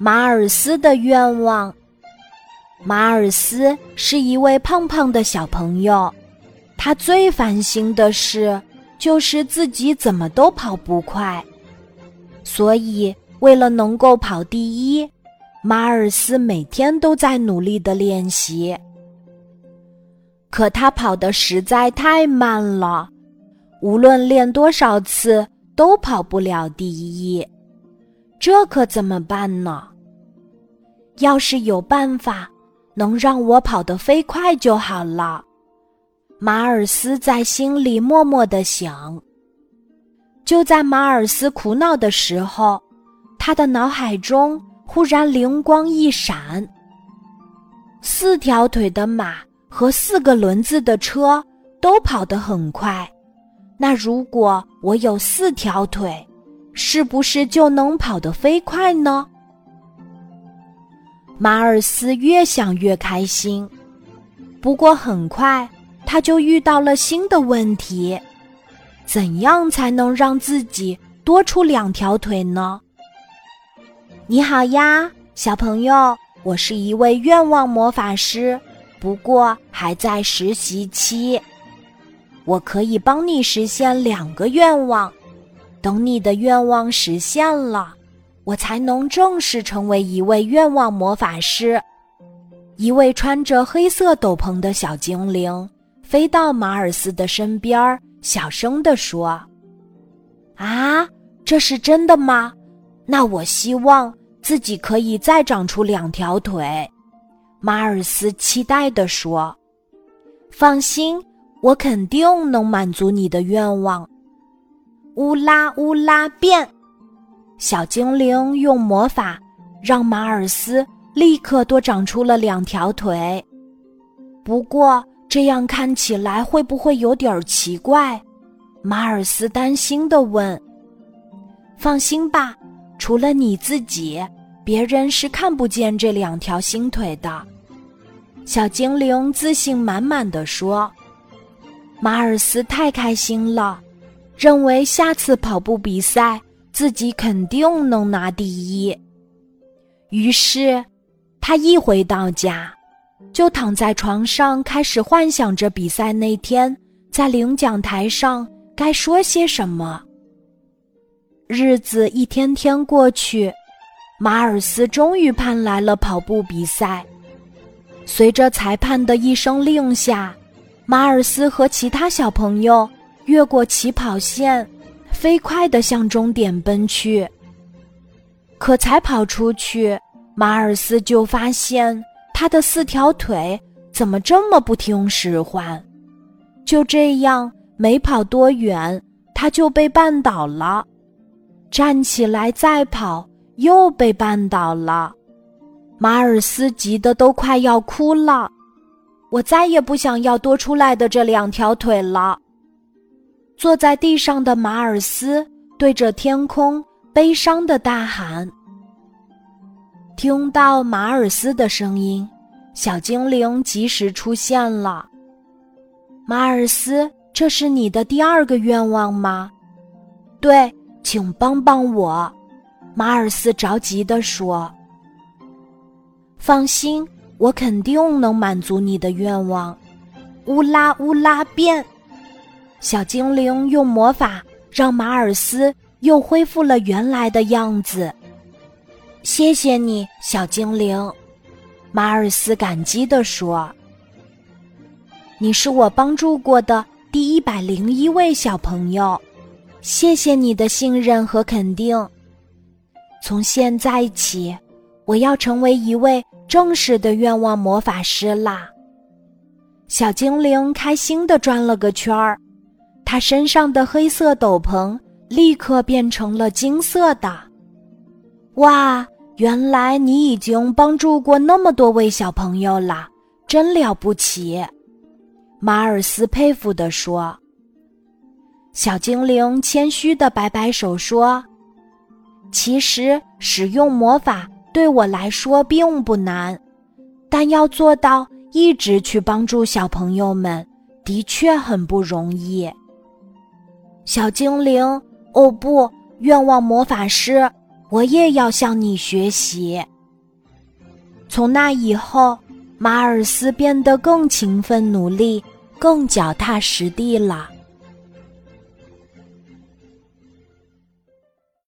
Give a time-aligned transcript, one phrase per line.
[0.00, 1.74] 马尔斯的愿望。
[2.84, 6.14] 马尔斯是一位胖胖的小朋友，
[6.76, 8.60] 他最烦心的事
[9.00, 11.44] 就是自己怎么都跑不快，
[12.44, 15.10] 所以为了能够跑第一，
[15.62, 18.78] 马尔斯每天都在努力的练习。
[20.48, 23.08] 可他跑得实在太慢了，
[23.82, 25.44] 无论练多少次
[25.74, 27.44] 都跑不了第一，
[28.38, 29.88] 这可怎么办呢？
[31.18, 32.48] 要是有办法。
[32.94, 35.40] 能让我跑得飞快就好了，
[36.40, 39.22] 马尔斯在心里默默的想。
[40.44, 42.82] 就在马尔斯苦恼的时候，
[43.38, 46.68] 他的脑海中忽然灵光一闪：
[48.02, 49.36] 四条腿的马
[49.68, 51.40] 和四个轮子的车
[51.80, 53.08] 都跑得很快，
[53.78, 56.27] 那如果我有四条腿，
[56.80, 59.26] 是不是就能跑得飞快呢？
[61.36, 63.68] 马尔斯越想越开心，
[64.60, 65.68] 不过很快
[66.06, 68.16] 他就遇到了新的问题：
[69.04, 72.80] 怎样才能让自己多出两条腿呢？
[74.28, 78.58] 你好呀，小朋友，我是一位愿望魔法师，
[79.00, 81.40] 不过还在实习期。
[82.44, 85.12] 我可以帮你实现两个愿望，
[85.80, 87.94] 等你的愿望实现了。
[88.44, 91.78] 我才能正式成为一位愿望魔法师。
[92.76, 95.68] 一位穿着黑色斗篷的小精灵
[96.02, 99.38] 飞到马尔斯的身边，小声地说
[100.56, 101.06] ：“啊，
[101.44, 102.52] 这是真的吗？
[103.04, 106.88] 那我希望自己可以再长出两条腿。”
[107.60, 109.54] 马尔斯期待地说
[110.50, 111.22] ：“放心，
[111.60, 114.08] 我肯定能满足你的愿望。”
[115.18, 116.66] 乌拉乌拉变。
[117.58, 119.36] 小精灵用魔法
[119.82, 123.44] 让马尔斯立刻多长出了两条腿，
[124.44, 128.20] 不过这样看起来会不会有点奇怪？
[128.80, 130.60] 马尔斯担心的问。
[131.76, 132.54] “放心吧，
[132.96, 134.24] 除了你自己，
[134.64, 137.42] 别人是看不见这两条新腿的。”
[138.46, 140.88] 小精灵自信满满的说。
[142.00, 143.80] 马尔斯太开心了，
[144.38, 146.40] 认为下次跑步比赛。
[146.70, 148.96] 自己肯定能拿第一。
[150.10, 150.84] 于是，
[151.40, 152.72] 他一回到家，
[153.32, 156.76] 就躺在床上，开始幻想着比赛那天
[157.10, 160.00] 在领奖台上该说些什么。
[161.48, 163.52] 日子一天天过去，
[164.20, 167.04] 马尔斯终于盼来了跑步比赛。
[168.06, 170.32] 随着裁判的一声令下，
[170.86, 172.88] 马尔斯和其他小朋友
[173.28, 174.68] 越过起跑线。
[175.10, 177.26] 飞快地向终点奔去，
[178.58, 179.98] 可才跑出去，
[180.36, 183.58] 马尔斯就发现他的四条腿
[183.90, 185.82] 怎么这么不听使唤。
[186.64, 189.02] 就这样，没跑多远，
[189.34, 190.84] 他就被绊倒了。
[191.70, 195.12] 站起来再跑，又被绊倒了。
[195.96, 198.48] 马尔斯急得都快要哭了。
[199.30, 202.38] 我再也不想要多出来的这两条腿了。
[203.58, 205.44] 坐在地上的马尔斯
[205.76, 206.82] 对着天空
[207.12, 208.48] 悲伤的大喊。
[210.16, 212.26] 听到马尔斯的声音，
[212.72, 215.04] 小精灵及时出现了。
[216.24, 219.50] 马尔斯，这是你的第二个愿望吗？
[220.40, 222.32] 对，请帮帮我。
[222.94, 224.72] 马尔斯着急地说。
[226.38, 227.04] 放心，
[227.38, 229.76] 我肯定能满足你的愿望。
[230.46, 231.84] 乌拉乌拉变。
[232.80, 238.12] 小精灵用魔法让马尔斯又恢复了原来的样子。
[239.22, 241.12] 谢谢你，小精灵，
[241.90, 243.68] 马尔斯感激地说
[245.38, 249.20] ：“你是我帮助过的第一百零一位小朋友，
[249.80, 252.08] 谢谢你的信任和肯定。
[253.20, 254.56] 从现在起，
[255.04, 258.68] 我要成为一位正式的愿望魔法师啦。”
[259.88, 262.38] 小精灵开心地转了个圈儿。
[263.10, 264.94] 他身上的黑色斗篷
[265.30, 267.40] 立刻变成了金色的。
[268.56, 269.06] 哇，
[269.38, 273.08] 原来你已经帮助过那么多位小朋友了，
[273.46, 274.62] 真了不起！
[275.58, 277.34] 马尔斯佩服地说。
[278.74, 281.42] 小精灵谦虚的摆摆手说
[282.52, 286.60] ：“其实使用魔法对我来说并不难，
[287.30, 290.62] 但要做到一直去帮助小朋友们，
[291.06, 292.70] 的确很不容易。”
[294.08, 294.82] 小精灵，
[295.34, 295.86] 哦不，
[296.20, 297.46] 愿望魔法师，
[297.90, 299.84] 我也要向你学习。”
[301.28, 302.38] 从那以后，
[302.78, 305.44] 马尔斯变得更勤奋努力，
[305.78, 307.50] 更脚踏实地了。